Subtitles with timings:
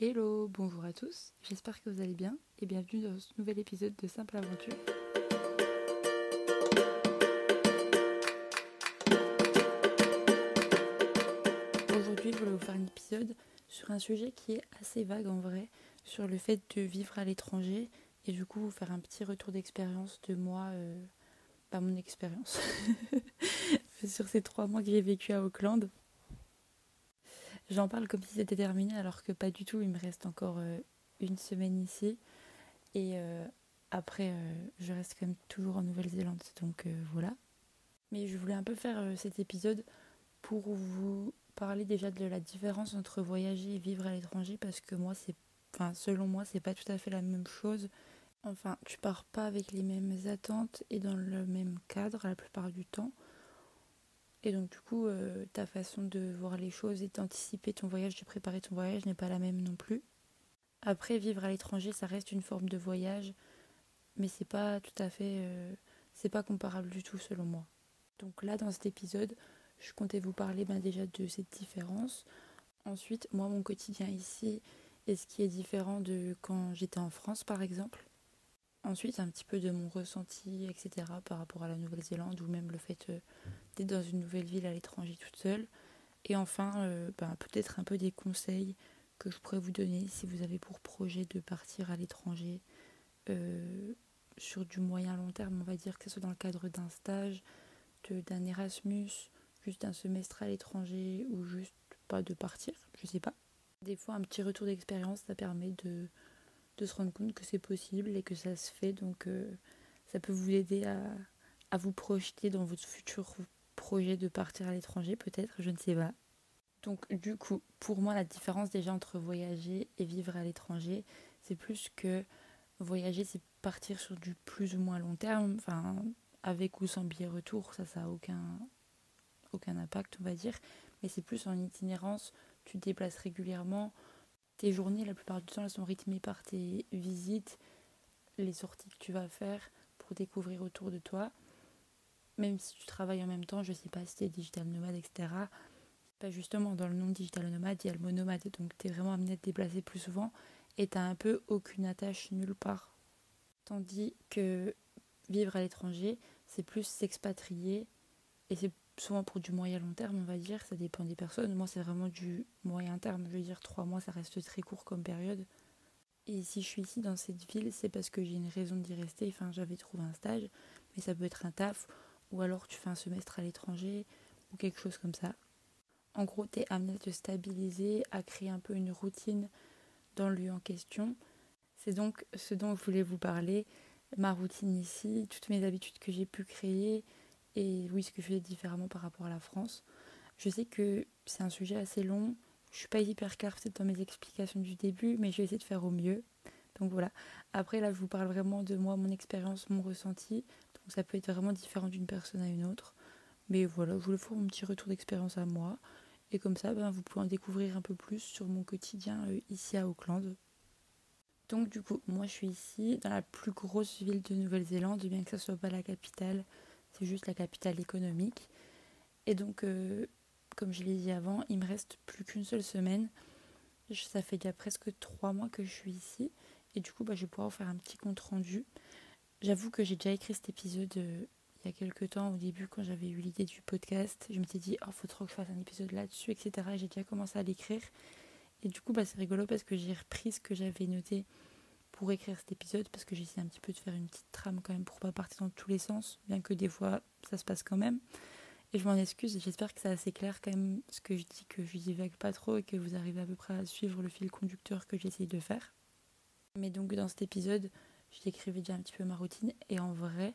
[0.00, 3.96] Hello, bonjour à tous, j'espère que vous allez bien et bienvenue dans ce nouvel épisode
[3.96, 4.74] de Simple Aventure.
[11.98, 13.34] Aujourd'hui, je voulais vous faire un épisode
[13.66, 15.68] sur un sujet qui est assez vague en vrai,
[16.04, 17.90] sur le fait de vivre à l'étranger
[18.26, 20.94] et du coup vous faire un petit retour d'expérience de moi, euh,
[21.70, 22.60] pas mon expérience,
[24.06, 25.90] sur ces trois mois que j'ai vécu à Auckland.
[27.70, 30.56] J'en parle comme si c'était terminé alors que pas du tout, il me reste encore
[30.58, 30.78] euh,
[31.20, 32.16] une semaine ici.
[32.94, 33.46] Et euh,
[33.90, 37.34] après, euh, je reste quand même toujours en Nouvelle-Zélande, donc voilà.
[38.10, 39.84] Mais je voulais un peu faire cet épisode
[40.40, 44.94] pour vous parler déjà de la différence entre voyager et vivre à l'étranger parce que
[44.94, 45.34] moi, c'est,
[45.74, 47.90] enfin, selon moi, c'est pas tout à fait la même chose.
[48.44, 52.70] Enfin, tu pars pas avec les mêmes attentes et dans le même cadre la plupart
[52.70, 53.12] du temps.
[54.44, 58.16] Et donc du coup, euh, ta façon de voir les choses et d'anticiper ton voyage,
[58.16, 60.02] de préparer ton voyage n'est pas la même non plus.
[60.82, 63.34] Après, vivre à l'étranger, ça reste une forme de voyage,
[64.16, 65.74] mais c'est pas tout à fait, euh,
[66.14, 67.66] c'est pas comparable du tout selon moi.
[68.20, 69.34] Donc là, dans cet épisode,
[69.80, 72.24] je comptais vous parler ben, déjà de cette différence.
[72.84, 74.62] Ensuite, moi, mon quotidien ici
[75.06, 78.07] est ce qui est différent de quand j'étais en France, par exemple.
[78.88, 82.70] Ensuite, un petit peu de mon ressenti, etc., par rapport à la Nouvelle-Zélande, ou même
[82.72, 83.18] le fait euh,
[83.76, 85.66] d'être dans une nouvelle ville à l'étranger toute seule.
[86.24, 88.76] Et enfin, euh, ben, peut-être un peu des conseils
[89.18, 92.62] que je pourrais vous donner si vous avez pour projet de partir à l'étranger
[93.28, 93.92] euh,
[94.38, 96.88] sur du moyen long terme, on va dire, que ce soit dans le cadre d'un
[96.88, 97.42] stage,
[98.10, 99.10] d'un Erasmus,
[99.66, 101.74] juste d'un semestre à l'étranger, ou juste
[102.08, 103.34] pas de partir, je sais pas.
[103.82, 106.08] Des fois, un petit retour d'expérience, ça permet de
[106.78, 108.92] de se rendre compte que c'est possible et que ça se fait.
[108.92, 109.50] Donc euh,
[110.06, 111.00] ça peut vous aider à,
[111.70, 113.36] à, vous projeter dans votre futur
[113.76, 116.12] projet de partir à l'étranger, peut-être, je ne sais pas.
[116.82, 121.04] Donc du coup, pour moi, la différence déjà entre voyager et vivre à l'étranger,
[121.42, 122.24] c'est plus que
[122.80, 125.96] voyager, c'est partir sur du plus ou moins long terme, enfin
[126.42, 128.58] avec ou sans billet retour, ça, ça a aucun,
[129.52, 130.54] aucun impact, on va dire.
[131.02, 132.32] Mais c'est plus en itinérance,
[132.64, 133.92] tu te déplaces régulièrement,
[134.58, 137.58] tes journées, la plupart du temps, elles sont rythmées par tes visites,
[138.36, 139.60] les sorties que tu vas faire
[139.96, 141.30] pour découvrir autour de toi.
[142.36, 145.28] Même si tu travailles en même temps, je sais pas si es digital nomade, etc.
[146.18, 148.10] Pas justement, dans le nom digital nomade, il y a le mot.
[148.10, 150.32] Donc tu es vraiment amené à te déplacer plus souvent
[150.76, 152.94] et tu un peu aucune attache nulle part.
[153.64, 154.74] Tandis que
[155.28, 157.86] vivre à l'étranger, c'est plus s'expatrier
[158.50, 161.54] et c'est souvent pour du moyen long terme, on va dire, ça dépend des personnes.
[161.54, 163.24] Moi, c'est vraiment du moyen terme.
[163.28, 165.44] Je veux dire, trois mois, ça reste très court comme période.
[166.26, 168.94] Et si je suis ici dans cette ville, c'est parce que j'ai une raison d'y
[168.94, 169.28] rester.
[169.28, 170.48] Enfin, j'avais trouvé un stage,
[170.94, 171.86] mais ça peut être un taf,
[172.32, 174.04] ou alors tu fais un semestre à l'étranger,
[174.52, 175.34] ou quelque chose comme ça.
[176.14, 179.48] En gros, tu es amené à te stabiliser, à créer un peu une routine
[180.16, 181.14] dans le lieu en question.
[181.76, 183.64] C'est donc ce dont je voulais vous parler,
[184.16, 187.04] ma routine ici, toutes mes habitudes que j'ai pu créer,
[187.58, 189.82] et oui, ce que je fais différemment par rapport à la France.
[190.36, 192.36] Je sais que c'est un sujet assez long.
[192.70, 195.64] Je suis pas hyper claire dans mes explications du début, mais je vais essayer de
[195.64, 196.22] faire au mieux.
[196.78, 197.10] Donc voilà.
[197.52, 200.44] Après là, je vous parle vraiment de moi, mon expérience, mon ressenti.
[200.74, 202.94] Donc ça peut être vraiment différent d'une personne à une autre.
[203.48, 205.80] Mais voilà, je voulais faire mon petit retour d'expérience à moi.
[206.30, 209.40] Et comme ça, ben, vous pouvez en découvrir un peu plus sur mon quotidien euh,
[209.50, 210.36] ici à Auckland.
[211.48, 215.24] Donc du coup, moi je suis ici, dans la plus grosse ville de Nouvelle-Zélande, bien
[215.24, 216.44] que ça soit pas la capitale
[216.92, 218.48] c'est juste la capitale économique.
[219.26, 220.06] Et donc, euh,
[220.56, 223.08] comme je l'ai dit avant, il me reste plus qu'une seule semaine.
[223.92, 226.30] Ça fait déjà presque trois mois que je suis ici.
[226.74, 228.64] Et du coup, bah, je vais pouvoir faire un petit compte rendu.
[229.40, 231.24] J'avoue que j'ai déjà écrit cet épisode euh,
[231.64, 234.26] il y a quelques temps, au début, quand j'avais eu l'idée du podcast.
[234.30, 236.68] Je m'étais dit, oh, faut trop que je fasse un épisode là-dessus, etc.
[236.74, 237.82] Et j'ai déjà commencé à l'écrire.
[238.62, 241.24] Et du coup, bah, c'est rigolo parce que j'ai repris ce que j'avais noté
[241.98, 244.60] pour écrire cet épisode parce que j'essaie un petit peu de faire une petite trame
[244.62, 247.44] quand même pour pas partir dans tous les sens, bien que des fois ça se
[247.44, 247.98] passe quand même.
[248.72, 251.44] Et je m'en excuse j'espère que c'est assez clair quand même ce que je dis,
[251.48, 254.08] que je divague pas trop et que vous arrivez à peu près à suivre le
[254.08, 255.74] fil conducteur que j'essaye de faire.
[256.56, 257.68] Mais donc dans cet épisode,
[258.12, 260.34] je décrivais déjà un petit peu ma routine et en vrai,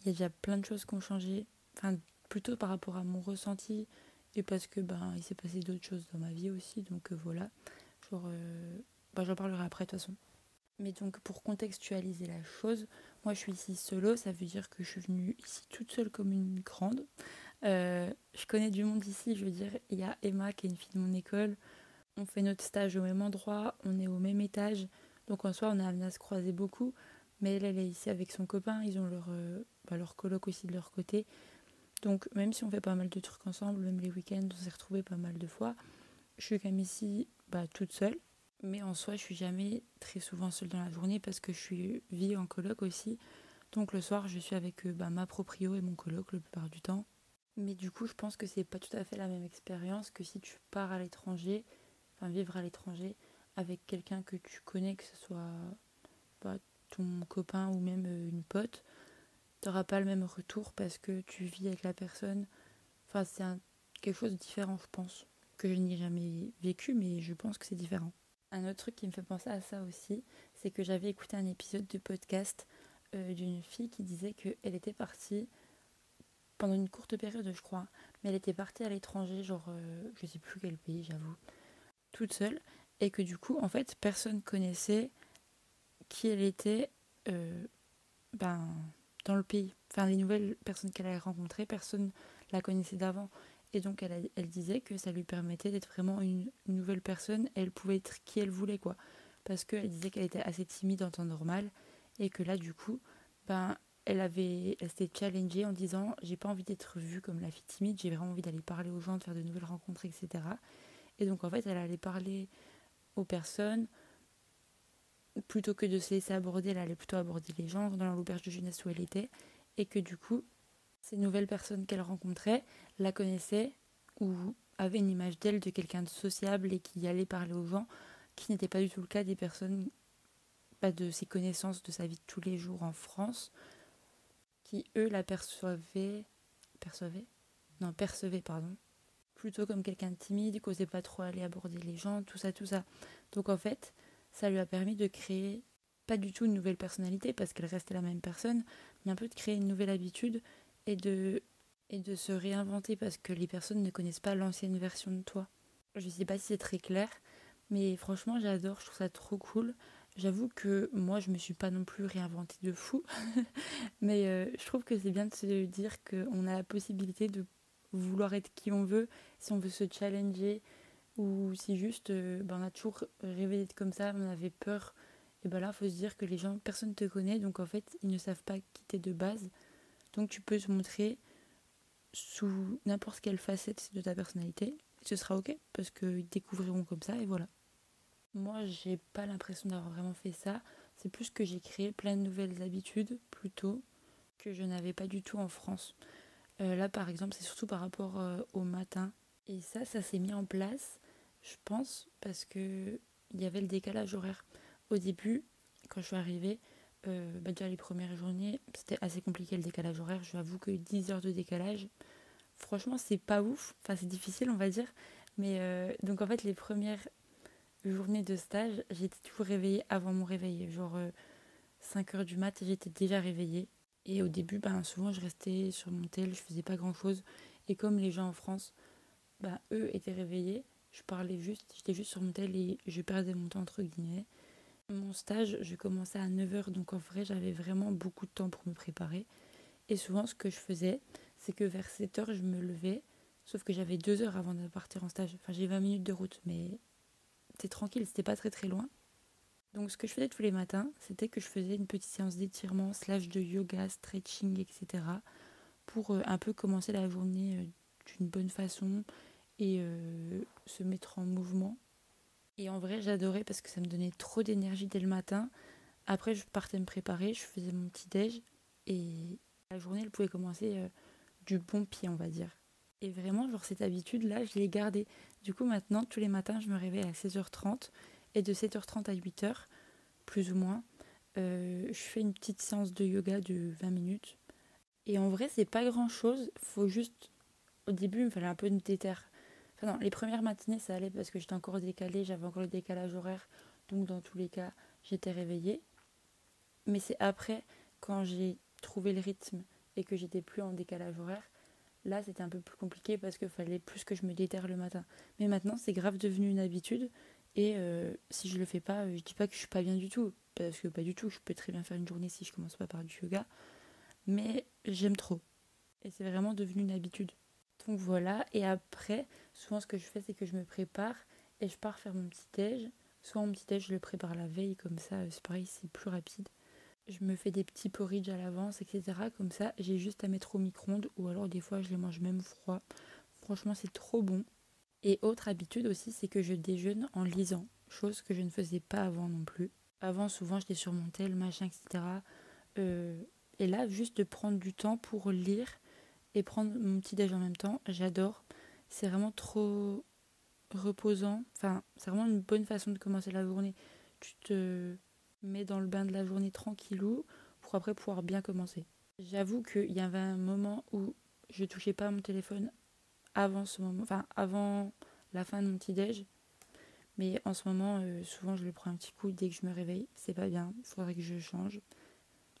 [0.00, 1.94] il y a déjà plein de choses qui ont changé, enfin
[2.30, 3.86] plutôt par rapport à mon ressenti
[4.34, 7.18] et parce que ben il s'est passé d'autres choses dans ma vie aussi, donc euh,
[7.22, 7.50] voilà.
[8.10, 8.78] Genre, euh,
[9.12, 10.14] ben, j'en parlerai après de toute façon.
[10.82, 12.86] Mais donc pour contextualiser la chose,
[13.24, 16.10] moi je suis ici solo, ça veut dire que je suis venue ici toute seule
[16.10, 17.06] comme une grande.
[17.62, 20.70] Euh, je connais du monde ici, je veux dire, il y a Emma qui est
[20.70, 21.56] une fille de mon école,
[22.16, 24.88] on fait notre stage au même endroit, on est au même étage,
[25.28, 26.92] donc en soi on a amené à se croiser beaucoup,
[27.40, 30.72] mais elle, est ici avec son copain, ils ont leur, euh, bah, coloc aussi de
[30.72, 31.26] leur côté.
[32.02, 34.70] Donc même si on fait pas mal de trucs ensemble, même les week-ends, on s'est
[34.70, 35.76] retrouvés pas mal de fois,
[36.38, 38.16] je suis quand même ici bah, toute seule
[38.62, 41.58] Mais en soi, je suis jamais très souvent seule dans la journée parce que je
[41.58, 43.18] suis vie en coloc aussi.
[43.72, 46.80] Donc le soir, je suis avec bah, ma proprio et mon coloc la plupart du
[46.80, 47.04] temps.
[47.56, 50.24] Mais du coup, je pense que c'est pas tout à fait la même expérience que
[50.24, 51.64] si tu pars à l'étranger,
[52.16, 53.16] enfin vivre à l'étranger
[53.56, 55.50] avec quelqu'un que tu connais, que ce soit
[56.40, 56.56] bah,
[56.90, 58.84] ton copain ou même euh, une pote.
[59.60, 62.46] Tu n'auras pas le même retour parce que tu vis avec la personne.
[63.08, 63.44] Enfin, c'est
[64.00, 65.26] quelque chose de différent, je pense,
[65.56, 68.12] que je n'ai jamais vécu, mais je pense que c'est différent.
[68.52, 70.22] Un autre truc qui me fait penser à ça aussi,
[70.54, 72.66] c'est que j'avais écouté un épisode de podcast
[73.14, 75.48] euh, d'une fille qui disait qu'elle était partie
[76.58, 77.86] pendant une courte période, je crois.
[78.22, 81.34] Mais elle était partie à l'étranger, genre, euh, je sais plus quel pays, j'avoue,
[82.12, 82.60] toute seule.
[83.00, 85.10] Et que du coup, en fait, personne connaissait
[86.10, 86.90] qui elle était
[87.28, 87.64] euh,
[88.34, 88.68] ben,
[89.24, 89.74] dans le pays.
[89.90, 92.10] Enfin, les nouvelles personnes qu'elle avait rencontrées, personne
[92.52, 93.30] la connaissait d'avant.
[93.74, 97.48] Et donc, elle, disait que ça lui permettait d'être vraiment une, nouvelle personne.
[97.54, 98.96] elle pouvait être qui elle voulait, quoi.
[99.44, 101.70] Parce qu'elle disait qu'elle était assez timide en temps normal.
[102.18, 103.00] Et que là, du coup,
[103.46, 107.50] ben, elle avait elle s'était challengée en disant j'ai pas envie d'être vue comme la
[107.50, 110.44] fille timide j'ai vraiment envie d'aller parler aux gens de faire de nouvelles rencontres etc
[111.18, 112.48] et donc en fait elle allait parler
[113.16, 113.86] aux personnes
[115.48, 118.50] plutôt que de se laisser aborder elle allait plutôt aborder les gens dans l'auberge de
[118.50, 119.30] jeunesse où elle était
[119.76, 120.44] et que du coup
[121.02, 122.64] ces nouvelles personnes qu'elle rencontrait
[122.98, 123.74] la connaissaient
[124.20, 124.34] ou
[124.78, 127.86] avaient une image d'elle de quelqu'un de sociable et qui allait parler aux gens
[128.34, 129.90] qui n'était pas du tout le cas des personnes
[130.80, 133.52] pas de ses connaissances de sa vie de tous les jours en France
[134.64, 136.24] qui, eux, la percevaient.
[137.80, 137.94] Non.
[139.36, 142.52] Plutôt comme quelqu'un de timide, qui n'osait pas trop aller aborder les gens, tout ça,
[142.52, 142.84] tout ça.
[143.30, 143.94] Donc en fait,
[144.32, 145.62] ça lui a permis de créer
[146.06, 148.64] pas du tout une nouvelle personnalité parce qu'elle restait la même personne,
[149.04, 150.42] mais un peu de créer une nouvelle habitude
[150.86, 151.42] et de,
[151.90, 155.48] et de se réinventer parce que les personnes ne connaissent pas l'ancienne version de toi.
[155.94, 157.08] Je sais pas si c'est très clair,
[157.70, 159.74] mais franchement j'adore, je trouve ça trop cool.
[160.16, 163.02] J'avoue que moi, je me suis pas non plus réinventée de fou,
[164.02, 167.46] mais euh, je trouve que c'est bien de se dire qu'on a la possibilité de
[167.92, 169.08] vouloir être qui on veut,
[169.38, 170.60] si on veut se challenger,
[171.16, 174.94] ou si juste euh, ben, on a toujours rêvé d'être comme ça, on avait peur,
[175.44, 177.58] et ben là, il faut se dire que les gens, personne ne te connaît, donc
[177.58, 179.50] en fait, ils ne savent pas quitter de base.
[180.12, 181.18] Donc tu peux te montrer
[182.12, 187.16] sous n'importe quelle facette de ta personnalité, ce sera ok, parce qu'ils découvriront comme ça,
[187.16, 187.48] et voilà.
[188.34, 190.62] Moi, j'ai pas l'impression d'avoir vraiment fait ça.
[190.96, 193.82] C'est plus que j'ai créé plein de nouvelles habitudes plutôt
[194.38, 195.94] que je n'avais pas du tout en France.
[196.60, 199.12] Euh, là, par exemple, c'est surtout par rapport euh, au matin.
[199.48, 200.98] Et ça, ça s'est mis en place,
[201.42, 202.98] je pense, parce que
[203.34, 204.44] il y avait le décalage horaire.
[204.90, 205.44] Au début,
[205.88, 206.58] quand je suis arrivée,
[207.06, 210.22] euh, bah, déjà les premières journées, c'était assez compliqué le décalage horaire.
[210.22, 211.88] Je avoue que 10 heures de décalage,
[212.56, 213.74] franchement, c'est pas ouf.
[213.82, 214.86] Enfin, c'est difficile, on va dire.
[215.38, 217.00] Mais donc, en fait, les premières
[217.90, 220.70] journée de stage, j'étais toujours réveillée avant mon réveil.
[220.70, 220.96] Genre
[221.80, 223.68] 5 euh, heures du mat, j'étais déjà réveillée.
[224.06, 227.22] Et au début, ben, souvent, je restais sur mon tel, je faisais pas grand chose.
[227.68, 228.74] Et comme les gens en France,
[229.40, 233.34] ben, eux étaient réveillés, je parlais juste, j'étais juste sur mon tel et je perdais
[233.34, 234.26] mon temps entre guillemets.
[234.92, 238.62] Mon stage, je commençais à 9h, donc en vrai, j'avais vraiment beaucoup de temps pour
[238.66, 239.26] me préparer.
[239.88, 241.00] Et souvent, ce que je faisais,
[241.38, 243.02] c'est que vers 7h, je me levais,
[243.46, 245.34] sauf que j'avais 2 heures avant de partir en stage.
[245.34, 246.78] Enfin, j'ai 20 minutes de route, mais
[247.52, 248.88] c'était tranquille, c'était pas très très loin.
[249.74, 252.36] Donc ce que je faisais tous les matins, c'était que je faisais une petite séance
[252.36, 255.04] d'étirement, slash de yoga, stretching, etc.
[255.86, 257.64] pour euh, un peu commencer la journée euh,
[258.06, 259.02] d'une bonne façon
[259.58, 261.78] et euh, se mettre en mouvement.
[262.58, 265.48] Et en vrai, j'adorais parce que ça me donnait trop d'énergie dès le matin.
[266.06, 268.42] Après, je partais me préparer, je faisais mon petit déj
[268.86, 269.38] et
[269.70, 270.76] la journée, elle pouvait commencer
[271.46, 272.50] du bon pied, on va dire.
[273.00, 275.06] Et vraiment, genre cette habitude-là, je l'ai gardée.
[275.42, 277.90] Du coup, maintenant, tous les matins, je me réveille à 16h30
[278.34, 279.54] et de 7h30 à 8h,
[280.24, 280.84] plus ou moins,
[281.36, 284.36] euh, je fais une petite séance de yoga de 20 minutes.
[285.06, 286.50] Et en vrai, c'est pas grand chose.
[286.56, 287.30] Faut juste.
[287.88, 289.28] Au début, il me fallait un peu de déterre.
[289.82, 293.14] Non, les premières matinées, ça allait parce que j'étais encore décalée, j'avais encore le décalage
[293.14, 293.48] horaire.
[293.88, 294.72] Donc, dans tous les cas,
[295.02, 295.82] j'étais réveillée.
[296.86, 297.64] Mais c'est après,
[298.00, 299.62] quand j'ai trouvé le rythme
[299.96, 301.42] et que j'étais plus en décalage horaire,
[302.04, 304.76] Là, c'était un peu plus compliqué parce qu'il fallait plus que je me déterre le
[304.76, 305.04] matin.
[305.38, 307.10] Mais maintenant, c'est grave devenu une habitude.
[307.54, 309.94] Et euh, si je le fais pas, je dis pas que je suis pas bien
[309.94, 310.32] du tout.
[310.54, 312.76] Parce que pas du tout, je peux très bien faire une journée si je commence
[312.76, 313.46] pas par du yoga.
[314.26, 315.40] Mais j'aime trop.
[316.02, 317.30] Et c'est vraiment devenu une habitude.
[317.86, 318.46] Donc voilà.
[318.52, 321.16] Et après, souvent ce que je fais, c'est que je me prépare
[321.60, 322.88] et je pars faire mon petit déj.
[323.22, 326.10] Soit mon petit déj, je le prépare la veille, comme ça, c'est pareil, c'est plus
[326.10, 326.48] rapide.
[327.08, 329.02] Je me fais des petits porridge à l'avance, etc.
[329.36, 332.20] Comme ça, j'ai juste à mettre au micro-ondes ou alors des fois je les mange
[332.20, 332.80] même froid.
[333.42, 334.44] Franchement, c'est trop bon.
[335.02, 337.66] Et autre habitude aussi, c'est que je déjeune en lisant.
[337.88, 339.70] chose que je ne faisais pas avant non plus.
[340.00, 342.04] Avant, souvent, j'étais sur mon tel, machin, etc.
[342.78, 343.20] Euh,
[343.58, 345.68] et là, juste de prendre du temps pour lire
[346.34, 348.44] et prendre mon petit déj en même temps, j'adore.
[348.88, 350.04] C'est vraiment trop
[350.74, 351.44] reposant.
[351.56, 353.74] Enfin, c'est vraiment une bonne façon de commencer la journée.
[354.20, 354.96] Tu te
[355.42, 357.24] mets dans le bain de la journée tranquillou
[357.60, 358.84] pour après pouvoir bien commencer.
[359.18, 361.14] J'avoue qu'il y avait un moment où
[361.50, 362.70] je touchais pas mon téléphone
[363.34, 364.92] avant ce moment, enfin avant
[365.32, 366.24] la fin de mon petit déj.
[367.18, 369.66] Mais en ce moment, euh, souvent je le prends un petit coup dès que je
[369.66, 370.08] me réveille.
[370.16, 371.80] C'est pas bien, il faudrait que je change.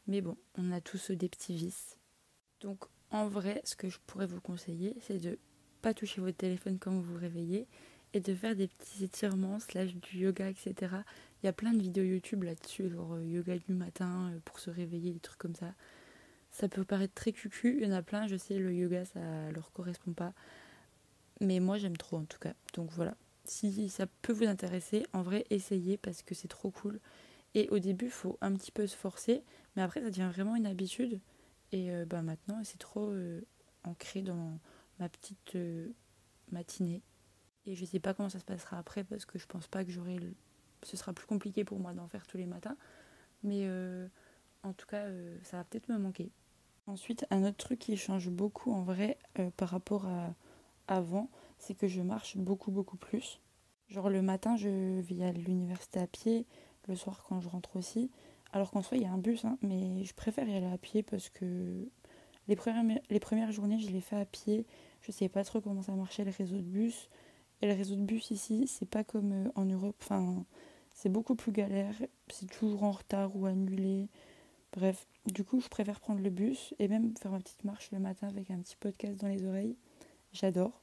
[0.06, 1.96] Mais bon, on a tous des petits vices.
[2.60, 5.38] Donc en vrai, ce que je pourrais vous conseiller, c'est de
[5.82, 7.66] pas toucher votre téléphone quand vous vous réveillez
[8.14, 10.74] et de faire des petits étirements, slash du yoga, etc.
[11.42, 14.58] Il y a plein de vidéos YouTube là-dessus, genre euh, yoga du matin euh, pour
[14.58, 15.74] se réveiller, des trucs comme ça.
[16.50, 19.20] Ça peut paraître très cucu, il y en a plein, je sais, le yoga ça
[19.52, 20.34] leur correspond pas.
[21.40, 22.52] Mais moi j'aime trop en tout cas.
[22.74, 23.14] Donc voilà,
[23.44, 27.00] si ça peut vous intéresser, en vrai essayez parce que c'est trop cool.
[27.54, 29.42] Et au début, il faut un petit peu se forcer,
[29.76, 31.20] mais après ça devient vraiment une habitude.
[31.72, 33.12] Et euh, bah, maintenant, c'est trop
[33.84, 34.58] ancré dans
[34.98, 35.56] ma petite
[36.50, 37.02] matinée.
[37.66, 39.90] Et je sais pas comment ça se passera après parce que je pense pas que
[39.90, 40.18] j'aurai.
[40.82, 42.76] Ce sera plus compliqué pour moi d'en faire tous les matins.
[43.42, 44.08] Mais euh,
[44.62, 46.30] en tout cas, euh, ça va peut-être me manquer.
[46.86, 50.34] Ensuite, un autre truc qui change beaucoup en vrai euh, par rapport à
[50.88, 53.40] avant, c'est que je marche beaucoup, beaucoup plus.
[53.88, 56.46] Genre le matin, je vais à l'université à pied,
[56.88, 58.10] le soir quand je rentre aussi.
[58.52, 60.78] Alors qu'en soi, il y a un bus, hein, mais je préfère y aller à
[60.78, 61.88] pied parce que
[62.48, 64.66] les premières, les premières journées, je les fais à pied.
[65.00, 67.08] Je sais pas trop comment ça marchait le réseau de bus.
[67.62, 69.96] Et le réseau de bus ici, c'est pas comme euh, en Europe.
[70.00, 70.44] Enfin,
[70.94, 71.94] c'est beaucoup plus galère.
[72.28, 74.08] C'est toujours en retard ou annulé.
[74.72, 78.00] Bref, du coup, je préfère prendre le bus et même faire ma petite marche le
[78.00, 79.76] matin avec un petit podcast dans les oreilles.
[80.32, 80.82] J'adore.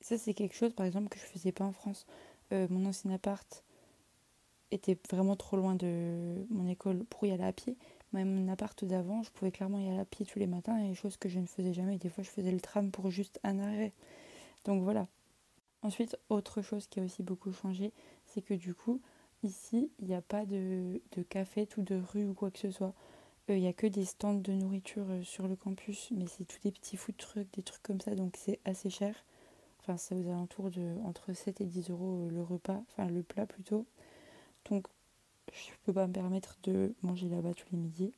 [0.00, 2.06] Ça, c'est quelque chose, par exemple, que je faisais pas en France.
[2.52, 3.64] Euh, mon ancien appart
[4.70, 7.76] était vraiment trop loin de mon école pour y aller à pied.
[8.12, 10.94] Même mon appart d'avant, je pouvais clairement y aller à pied tous les matins, et
[10.94, 11.96] chose que je ne faisais jamais.
[11.98, 13.92] Des fois, je faisais le tram pour juste un arrêt.
[14.64, 15.06] Donc voilà,
[15.82, 17.92] Ensuite, autre chose qui a aussi beaucoup changé,
[18.26, 19.00] c'est que du coup,
[19.42, 22.70] ici, il n'y a pas de, de café ou de rue ou quoi que ce
[22.70, 22.92] soit.
[23.48, 26.44] Euh, il n'y a que des stands de nourriture euh, sur le campus, mais c'est
[26.44, 29.14] tous des petits food trucs, des trucs comme ça, donc c'est assez cher.
[29.80, 33.22] Enfin, c'est aux alentours de entre 7 et 10 euros euh, le repas, enfin le
[33.22, 33.86] plat plutôt.
[34.68, 34.86] Donc,
[35.52, 38.12] je ne peux pas me permettre de manger là-bas tous les midis.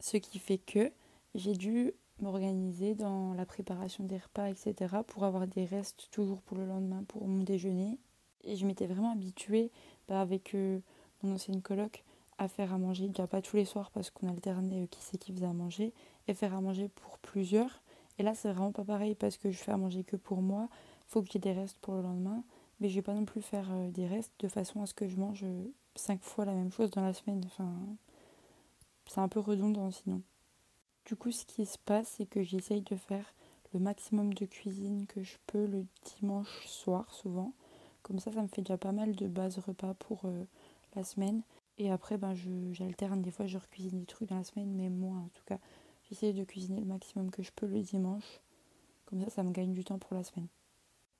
[0.00, 0.92] Ce qui fait que
[1.34, 4.96] j'ai dû m'organiser dans la préparation des repas, etc.
[5.06, 7.98] pour avoir des restes toujours pour le lendemain pour mon déjeuner.
[8.44, 9.70] Et je m'étais vraiment habituée
[10.08, 10.78] bah, avec euh,
[11.22, 12.04] mon ancienne coloc
[12.38, 15.18] à faire à manger, déjà pas tous les soirs parce qu'on alternait euh, qui c'est
[15.18, 15.92] qui faisait à manger,
[16.28, 17.82] et faire à manger pour plusieurs.
[18.18, 20.68] Et là, c'est vraiment pas pareil parce que je fais à manger que pour moi.
[21.06, 22.42] Faut qu'il y ait des restes pour le lendemain.
[22.80, 25.08] Mais je vais pas non plus faire euh, des restes de façon à ce que
[25.08, 25.44] je mange
[25.98, 27.42] cinq fois la même chose dans la semaine.
[29.06, 30.22] C'est un peu redondant sinon.
[31.04, 33.32] Du coup, ce qui se passe, c'est que j'essaye de faire
[33.72, 35.86] le maximum de cuisine que je peux le
[36.18, 37.52] dimanche soir, souvent.
[38.02, 40.44] Comme ça, ça me fait déjà pas mal de base repas pour euh,
[40.94, 41.42] la semaine.
[41.78, 42.34] Et après, ben,
[42.72, 43.22] j'alterne.
[43.22, 45.58] Des fois, je recuisine des trucs dans la semaine, mais moi, en tout cas,
[46.08, 48.40] j'essaye de cuisiner le maximum que je peux le dimanche.
[49.04, 50.48] Comme ça, ça me gagne du temps pour la semaine.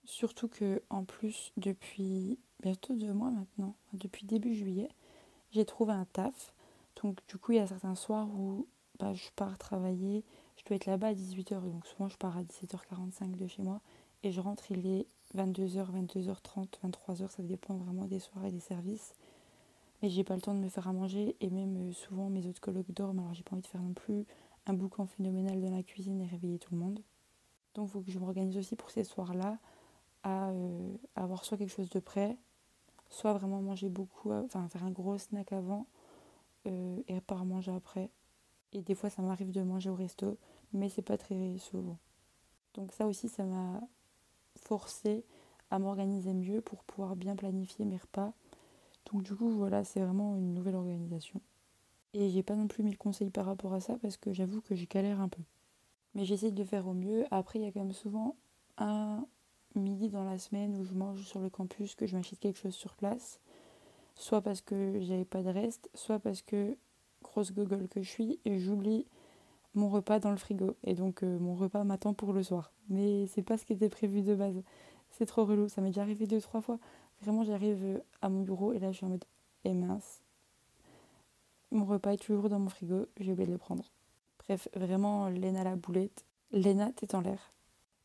[0.05, 4.89] Surtout que, en plus, depuis bientôt deux mois maintenant, depuis début juillet,
[5.51, 6.53] j'ai trouvé un taf.
[7.03, 8.67] Donc, du coup, il y a certains soirs où
[8.99, 10.25] bah, je pars travailler,
[10.57, 13.81] je dois être là-bas à 18h, donc souvent je pars à 17h45 de chez moi
[14.23, 18.61] et je rentre, il est 22h, 22h30, 23h, ça dépend vraiment des soirées et des
[18.61, 19.15] services.
[20.03, 22.47] Mais j'ai pas le temps de me faire à manger et même euh, souvent mes
[22.47, 24.27] autres collègues dorment alors j'ai pas envie de faire non plus
[24.67, 27.01] un boucan phénoménal dans la cuisine et réveiller tout le monde.
[27.75, 29.59] Donc il faut que je m'organise aussi pour ces soirs-là
[30.23, 32.37] à euh, avoir soit quelque chose de prêt,
[33.11, 35.87] soit vraiment manger beaucoup, enfin faire un gros snack avant
[36.67, 38.11] euh, et pas manger après.
[38.73, 40.37] Et des fois, ça m'arrive de manger au resto,
[40.73, 41.99] mais c'est pas très souvent.
[42.75, 43.81] Donc ça aussi, ça m'a
[44.57, 45.25] forcé
[45.71, 48.33] à m'organiser mieux pour pouvoir bien planifier mes repas.
[49.13, 51.41] Donc du coup, voilà, c'est vraiment une nouvelle organisation.
[52.13, 54.61] Et j'ai pas non plus mis le conseil par rapport à ça parce que j'avoue
[54.61, 55.43] que j'ai galère un peu.
[56.15, 57.25] Mais j'essaye de faire au mieux.
[57.31, 58.37] Après, il y a quand même souvent
[58.79, 59.27] un
[59.79, 62.75] midi dans la semaine où je mange sur le campus, que je m'achète quelque chose
[62.75, 63.41] sur place.
[64.15, 66.77] Soit parce que j'avais pas de reste, soit parce que
[67.23, 69.07] grosse gogole que je suis, j'oublie
[69.75, 70.75] mon repas dans le frigo.
[70.85, 72.73] Et donc euh, mon repas m'attend pour le soir.
[72.89, 74.63] Mais c'est pas ce qui était prévu de base.
[75.11, 75.69] C'est trop relou.
[75.69, 76.79] Ça m'est déjà arrivé deux, trois fois.
[77.23, 79.25] Vraiment, j'arrive euh, à mon bureau et là je suis en mode
[79.65, 80.23] et eh mince.
[81.73, 83.85] Mon repas est toujours dans mon frigo, j'ai oublié de le prendre.
[84.39, 86.25] Bref, vraiment, Léna la boulette.
[86.53, 87.53] Léna, t'es en l'air.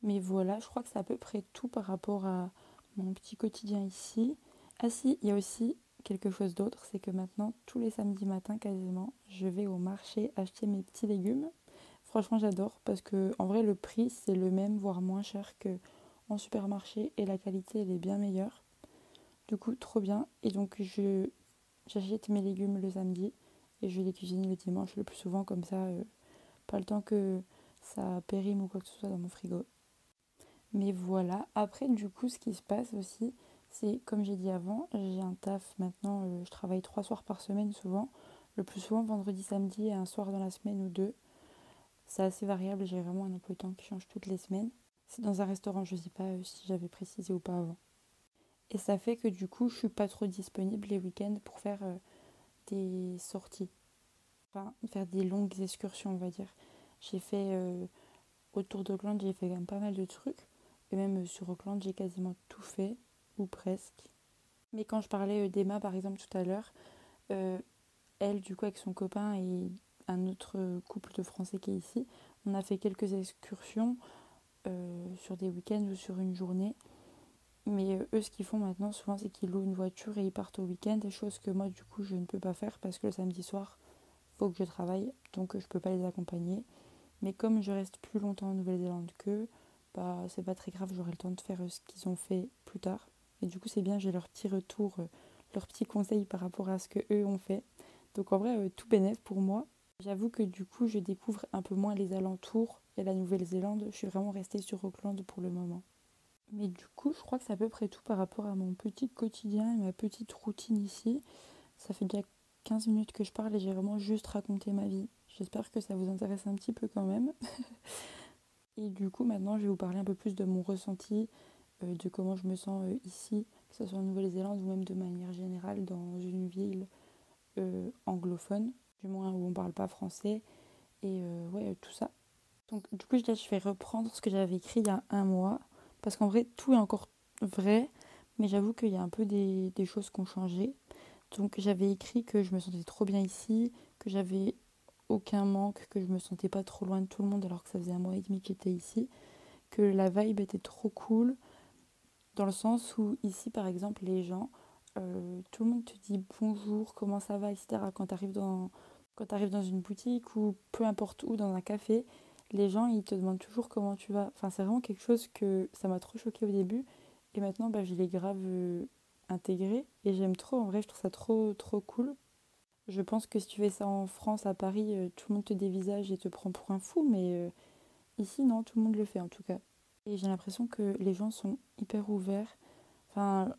[0.03, 2.49] Mais voilà, je crois que c'est à peu près tout par rapport à
[2.97, 4.35] mon petit quotidien ici.
[4.79, 8.25] Ah si, il y a aussi quelque chose d'autre, c'est que maintenant, tous les samedis
[8.25, 11.49] matins quasiment, je vais au marché acheter mes petits légumes.
[12.03, 15.77] Franchement, j'adore parce que en vrai, le prix c'est le même, voire moins cher que
[16.29, 18.63] en supermarché et la qualité elle est bien meilleure.
[19.47, 20.27] Du coup, trop bien.
[20.43, 20.81] Et donc,
[21.87, 23.33] j'achète mes légumes le samedi
[23.81, 25.75] et je les cuisine le dimanche le plus souvent comme ça.
[25.75, 26.03] Euh,
[26.67, 27.41] pas le temps que
[27.81, 29.65] ça périme ou quoi que ce soit dans mon frigo.
[30.73, 31.47] Mais voilà.
[31.55, 33.33] Après, du coup, ce qui se passe aussi,
[33.69, 36.23] c'est comme j'ai dit avant, j'ai un taf maintenant.
[36.25, 38.09] Euh, je travaille trois soirs par semaine souvent.
[38.57, 41.13] Le plus souvent vendredi, samedi et un soir dans la semaine ou deux.
[42.07, 42.85] C'est assez variable.
[42.85, 44.69] J'ai vraiment un emploi de temps qui change toutes les semaines.
[45.07, 47.77] C'est dans un restaurant, je ne sais pas euh, si j'avais précisé ou pas avant.
[48.71, 51.79] Et ça fait que du coup, je suis pas trop disponible les week-ends pour faire
[51.83, 51.95] euh,
[52.67, 53.69] des sorties.
[54.49, 56.53] Enfin, faire des longues excursions, on va dire.
[56.99, 57.57] J'ai fait
[58.53, 60.45] autour d'Auckland, j'ai fait quand même pas mal de trucs.
[60.91, 62.97] Et même euh, sur Auckland, j'ai quasiment tout fait,
[63.37, 64.03] ou presque.
[64.73, 66.73] Mais quand je parlais d'Emma, par exemple, tout à l'heure,
[68.19, 69.69] elle, du coup, avec son copain et
[70.07, 72.07] un autre couple de Français qui est ici,
[72.45, 73.97] on a fait quelques excursions
[75.17, 76.75] sur des week-ends ou sur une journée.
[77.65, 80.31] Mais euh, eux, ce qu'ils font maintenant, souvent, c'est qu'ils louent une voiture et ils
[80.31, 82.97] partent au week-end, des choses que moi, du coup, je ne peux pas faire parce
[82.97, 83.77] que le samedi soir,
[84.37, 86.63] faut que je travaille, donc euh, je ne peux pas les accompagner.
[87.21, 89.47] Mais comme je reste plus longtemps en Nouvelle-Zélande qu'eux,
[89.95, 92.49] bah, c'est pas très grave, j'aurai le temps de faire euh, ce qu'ils ont fait
[92.65, 93.09] plus tard.
[93.41, 94.97] Et du coup, c'est bien, j'ai leur petit retour,
[95.55, 97.63] leurs petits conseils par rapport à ce que eux ont fait.
[98.15, 99.65] Donc en vrai, tout bénef pour moi.
[99.99, 103.85] J'avoue que du coup, je découvre un peu moins les alentours et la Nouvelle-Zélande.
[103.91, 105.83] Je suis vraiment restée sur Auckland pour le moment.
[106.51, 108.73] Mais du coup, je crois que c'est à peu près tout par rapport à mon
[108.73, 111.21] petit quotidien et ma petite routine ici.
[111.77, 112.23] Ça fait déjà
[112.63, 115.07] 15 minutes que je parle et j'ai vraiment juste raconté ma vie.
[115.27, 117.31] J'espère que ça vous intéresse un petit peu quand même.
[118.77, 121.29] et du coup, maintenant, je vais vous parler un peu plus de mon ressenti,
[121.83, 124.83] euh, de comment je me sens euh, ici, que ce soit en Nouvelle-Zélande ou même
[124.83, 126.87] de manière générale dans une ville
[127.57, 128.71] euh, anglophone,
[129.03, 130.41] du moins où on parle pas français.
[131.03, 132.11] Et ouais, tout ça.
[132.69, 135.59] Donc, du coup, je vais reprendre ce que j'avais écrit il y a un mois
[136.01, 137.07] parce qu'en vrai, tout est encore
[137.41, 137.89] vrai,
[138.39, 140.75] mais j'avoue qu'il y a un peu des, choses qui ont changé.
[141.37, 144.55] Donc j'avais écrit que je me sentais trop bien ici, que j'avais
[145.11, 147.69] aucun manque, que je me sentais pas trop loin de tout le monde alors que
[147.69, 149.09] ça faisait un mois et demi que j'étais ici,
[149.69, 151.35] que la vibe était trop cool,
[152.35, 154.49] dans le sens où ici par exemple les gens,
[154.97, 157.81] euh, tout le monde te dit bonjour, comment ça va, etc.
[157.93, 158.69] quand tu arrives dans,
[159.61, 162.05] une boutique ou peu importe où, dans un café,
[162.51, 164.31] les gens ils te demandent toujours comment tu vas.
[164.35, 166.85] Enfin, c'est vraiment quelque chose que ça m'a trop choqué au début.
[167.33, 168.85] Et maintenant, bah, je l'ai grave euh.
[170.03, 172.15] Et j'aime trop, en vrai, je trouve ça trop, trop cool.
[172.87, 175.45] Je pense que si tu fais ça en France, à Paris, euh, tout le monde
[175.45, 177.07] te dévisage et te prend pour un fou.
[177.09, 177.49] Mais euh,
[178.17, 179.59] ici, non, tout le monde le fait en tout cas.
[180.05, 182.57] Et j'ai l'impression que les gens sont hyper ouverts.
[183.09, 183.53] Enfin,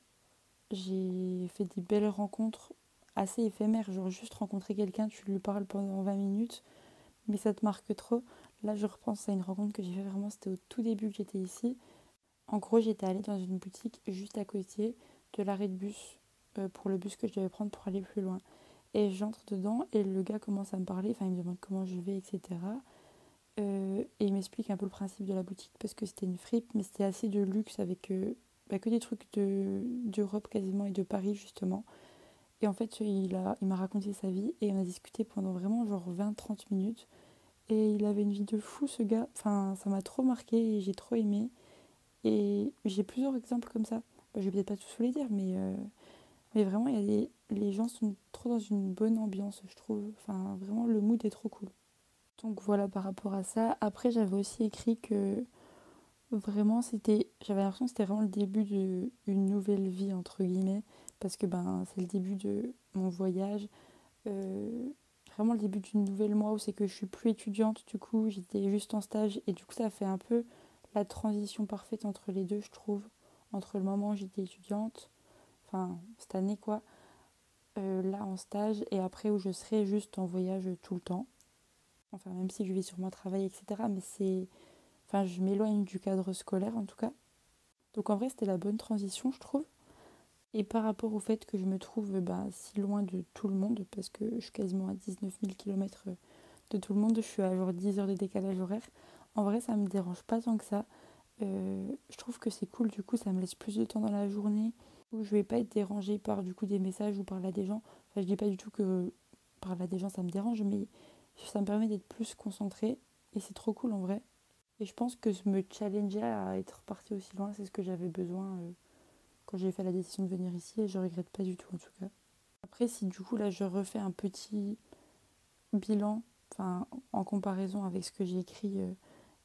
[0.71, 2.73] j'ai fait des belles rencontres
[3.17, 3.91] assez éphémères.
[3.93, 6.63] Genre, juste rencontrer quelqu'un, tu lui parles pendant 20 minutes,
[7.29, 8.23] mais ça te marque trop.
[8.63, 11.17] Là, je repense à une rencontre que j'ai fait vraiment, c'était au tout début que
[11.17, 11.77] j'étais ici.
[12.49, 14.97] En gros, j'étais allée dans une boutique juste à côté
[15.35, 16.19] de l'arrêt de bus
[16.59, 18.39] euh, pour le bus que je devais prendre pour aller plus loin.
[18.95, 21.85] Et j'entre dedans et le gars commence à me parler, enfin il me demande comment
[21.85, 22.41] je vais, etc.
[23.59, 26.37] Euh, et il m'explique un peu le principe de la boutique parce que c'était une
[26.37, 28.35] fripe, mais c'était assez de luxe avec euh,
[28.69, 31.85] bah, que des trucs d'Europe quasiment et de Paris justement.
[32.63, 35.85] Et en fait, il m'a il raconté sa vie et on a discuté pendant vraiment
[35.85, 37.09] genre 20-30 minutes.
[37.69, 39.29] Et il avait une vie de fou, ce gars.
[39.37, 41.51] Enfin, ça m'a trop marqué et j'ai trop aimé.
[42.25, 44.03] Et j'ai plusieurs exemples comme ça.
[44.35, 45.75] Bah, je vais peut-être pas tous les dire, mais, euh,
[46.55, 50.11] mais vraiment, y a des, les gens sont trop dans une bonne ambiance, je trouve.
[50.19, 51.69] Enfin, vraiment, le mood est trop cool.
[52.43, 53.77] Donc voilà par rapport à ça.
[53.81, 55.45] Après, j'avais aussi écrit que
[56.31, 57.29] vraiment, c'était.
[57.43, 60.83] J'avais l'impression que c'était vraiment le début d'une nouvelle vie, entre guillemets.
[61.21, 63.69] Parce que ben, c'est le début de mon voyage.
[64.27, 64.91] Euh,
[65.35, 68.29] vraiment le début d'une nouvelle mois où c'est que je suis plus étudiante du coup
[68.29, 70.45] j'étais juste en stage et du coup ça fait un peu
[70.95, 73.03] la transition parfaite entre les deux je trouve
[73.53, 75.11] entre le moment où j'étais étudiante
[75.73, 76.83] enfin cette année quoi.
[77.79, 81.27] Euh, là en stage et après où je serai juste en voyage tout le temps.
[82.13, 84.47] Enfin même si je vais sûrement travailler etc mais c'est
[85.07, 87.13] enfin je m'éloigne du cadre scolaire en tout cas.
[87.95, 89.65] Donc en vrai c'était la bonne transition je trouve.
[90.55, 93.55] Et par rapport au fait que je me trouve bah, si loin de tout le
[93.55, 96.05] monde, parce que je suis quasiment à 19 000 km
[96.71, 98.87] de tout le monde, je suis à genre 10 heures de décalage horaire,
[99.35, 100.85] en vrai ça me dérange pas tant que ça.
[101.41, 104.13] Euh, je trouve que c'est cool, du coup ça me laisse plus de temps dans
[104.13, 104.73] la journée
[105.13, 107.65] où je vais pas être dérangée par du coup des messages ou par là des
[107.65, 107.83] gens.
[108.11, 109.13] Enfin je dis pas du tout que
[109.61, 110.87] par là des gens ça me dérange, mais
[111.37, 112.99] ça me permet d'être plus concentrée
[113.35, 114.23] et c'est trop cool en vrai.
[114.81, 118.09] Et je pense que me challenger à être partie aussi loin, c'est ce que j'avais
[118.09, 118.59] besoin.
[118.59, 118.71] Euh,
[119.47, 121.79] quand j'ai fait la décision de venir ici et je regrette pas du tout en
[121.79, 122.09] tout cas.
[122.63, 124.79] Après, si du coup là je refais un petit
[125.73, 126.23] bilan,
[126.53, 128.93] enfin en comparaison avec ce que j'ai écrit euh,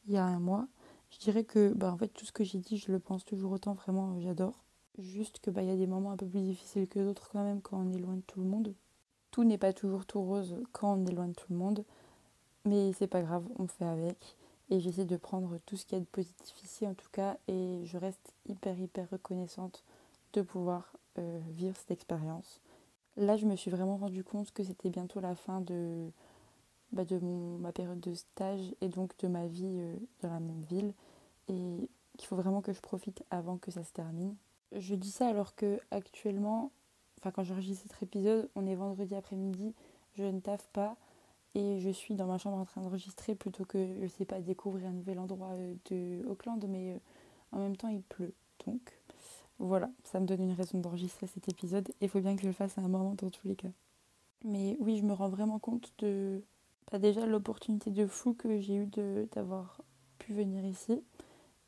[0.06, 0.68] il y a un mois,
[1.12, 3.52] je dirais que bah, en fait tout ce que j'ai dit, je le pense toujours
[3.52, 4.64] autant, vraiment euh, j'adore.
[5.00, 7.44] Juste que bah il y a des moments un peu plus difficiles que d'autres quand
[7.44, 8.74] même quand on est loin de tout le monde.
[9.30, 11.84] Tout n'est pas toujours tout rose quand on est loin de tout le monde,
[12.66, 14.36] mais c'est pas grave, on fait avec.
[14.70, 17.38] Et j'essaie de prendre tout ce qu'il y a de positif ici en tout cas,
[17.48, 19.84] et je reste hyper hyper reconnaissante
[20.34, 22.60] de pouvoir euh, vivre cette expérience.
[23.18, 26.10] Là, je me suis vraiment rendu compte que c'était bientôt la fin de,
[26.92, 30.40] bah, de mon, ma période de stage et donc de ma vie euh, dans la
[30.40, 30.94] même ville,
[31.50, 34.36] et qu'il faut vraiment que je profite avant que ça se termine.
[34.74, 36.72] Je dis ça alors que actuellement,
[37.20, 39.74] enfin quand j'enregistre cet épisode, on est vendredi après-midi,
[40.18, 40.98] je ne taffe pas
[41.56, 44.88] et je suis dans ma chambre en train d'enregistrer plutôt que, je sais pas, découvrir
[44.88, 47.00] un nouvel endroit euh, de Auckland, mais
[47.52, 48.34] en même temps il pleut.
[48.66, 49.00] Donc
[49.60, 51.90] voilà, ça me donne une raison d'enregistrer cet épisode.
[52.02, 53.72] Et il faut bien que je le fasse à un moment dans tous les cas.
[54.44, 56.44] Mais oui, je me rends vraiment compte de
[56.92, 58.88] pas déjà l'opportunité de fou que j'ai eu
[59.34, 59.82] d'avoir
[60.20, 61.02] pu venir ici.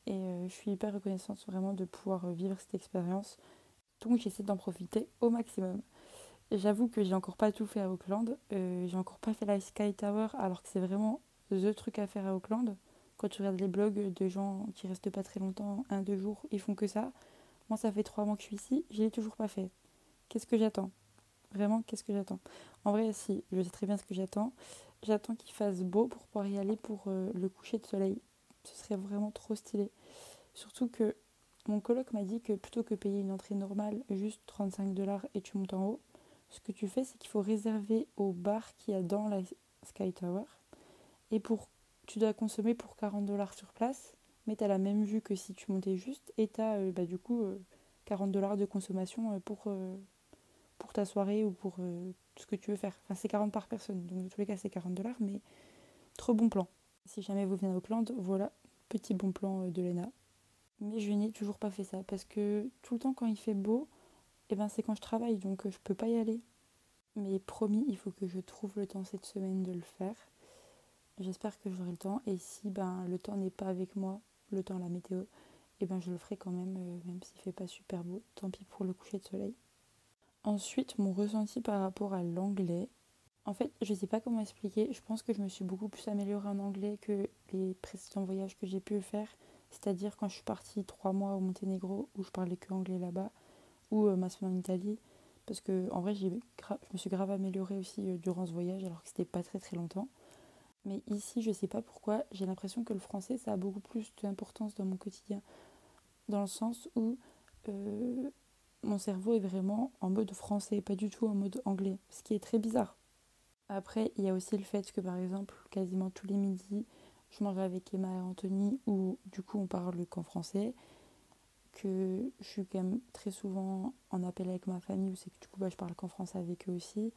[0.10, 3.38] Et euh, je suis hyper reconnaissante vraiment de pouvoir euh, vivre cette expérience.
[4.02, 5.82] Donc j'essaie d'en profiter au maximum.
[6.52, 8.36] J'avoue que j'ai encore pas tout fait à Auckland.
[8.52, 12.08] Euh, j'ai encore pas fait la Sky Tower alors que c'est vraiment the truc à
[12.08, 12.76] faire à Auckland.
[13.18, 16.42] Quand tu regardes les blogs de gens qui restent pas très longtemps, un, deux jours,
[16.52, 17.12] ils font que ça.
[17.70, 19.70] Moi, ça fait trois mois que je suis ici, je l'ai toujours pas fait.
[20.28, 20.90] Qu'est-ce que j'attends?
[21.54, 22.40] Vraiment, qu'est-ce que j'attends?
[22.84, 24.54] En vrai, si, je sais très bien ce que j'attends.
[25.04, 28.20] J'attends qu'il fasse beau pour pouvoir y aller pour le coucher de soleil.
[28.64, 29.92] Ce serait vraiment trop stylé.
[30.54, 31.16] Surtout que
[31.68, 35.42] mon coloc m'a dit que plutôt que payer une entrée normale, juste 35 dollars et
[35.42, 36.00] tu montes en haut,
[36.50, 39.42] ce que tu fais, c'est qu'il faut réserver au bar qu'il y a dans la
[39.86, 40.46] Sky Tower.
[41.32, 41.70] Et pour,
[42.08, 44.16] tu dois consommer pour 40 dollars sur place
[44.50, 46.92] mais tu as la même vue que si tu montais juste et tu as euh,
[46.92, 47.46] bah, du coup
[48.06, 49.68] 40 euh, dollars de consommation euh, pour,
[50.92, 51.76] ta soirée ou pour
[52.36, 52.98] ce que tu veux faire.
[53.04, 55.40] Enfin, c'est 40 par personne, donc dans tous les cas, c'est 40 dollars, mais
[56.18, 56.68] trop bon plan.
[57.10, 58.52] Si jamais vous venez à Auckland, voilà,
[58.88, 60.12] petit bon plan de Lena.
[60.80, 63.56] Mais je n'ai toujours pas fait ça parce que tout le temps quand il fait
[63.56, 63.88] beau,
[64.52, 66.40] eh ben c'est quand je travaille donc je peux pas y aller.
[67.16, 70.14] Mais promis, il faut que je trouve le temps cette semaine de le faire.
[71.20, 74.62] J'espère que j'aurai le temps et si ben le temps n'est pas avec moi, le
[74.62, 75.24] temps, la météo,
[75.80, 78.22] eh ben je le ferai quand même, euh, même s'il fait pas super beau.
[78.36, 79.56] Tant pis pour le coucher de soleil.
[80.44, 82.88] Ensuite, mon ressenti par rapport à l'anglais.
[83.50, 84.94] En fait, je sais pas comment expliquer.
[84.94, 88.56] Je pense que je me suis beaucoup plus améliorée en anglais que les précédents voyages
[88.60, 89.28] que j'ai pu faire.
[89.72, 93.32] C'est-à-dire quand je suis partie trois mois au Monténégro où je parlais que anglais là-bas,
[93.90, 95.00] ou euh, ma semaine en Italie.
[95.48, 99.02] Parce que en vrai, je me suis grave améliorée aussi euh, durant ce voyage, alors
[99.02, 100.10] que c'était pas très très longtemps.
[100.86, 104.14] Mais ici, je sais pas pourquoi, j'ai l'impression que le français, ça a beaucoup plus
[104.22, 105.42] d'importance dans mon quotidien.
[106.28, 107.18] Dans le sens où
[107.68, 108.30] euh,
[108.84, 111.98] mon cerveau est vraiment en mode français, pas du tout en mode anglais.
[112.12, 112.99] Ce qui est très bizarre.
[113.70, 116.86] Après, il y a aussi le fait que, par exemple, quasiment tous les midis,
[117.30, 120.74] je mange avec Emma et Anthony, où du coup on parle qu'en français.
[121.74, 125.40] Que je suis quand même très souvent en appel avec ma famille, où c'est que
[125.40, 127.14] du coup bah, je parle qu'en français avec eux aussi.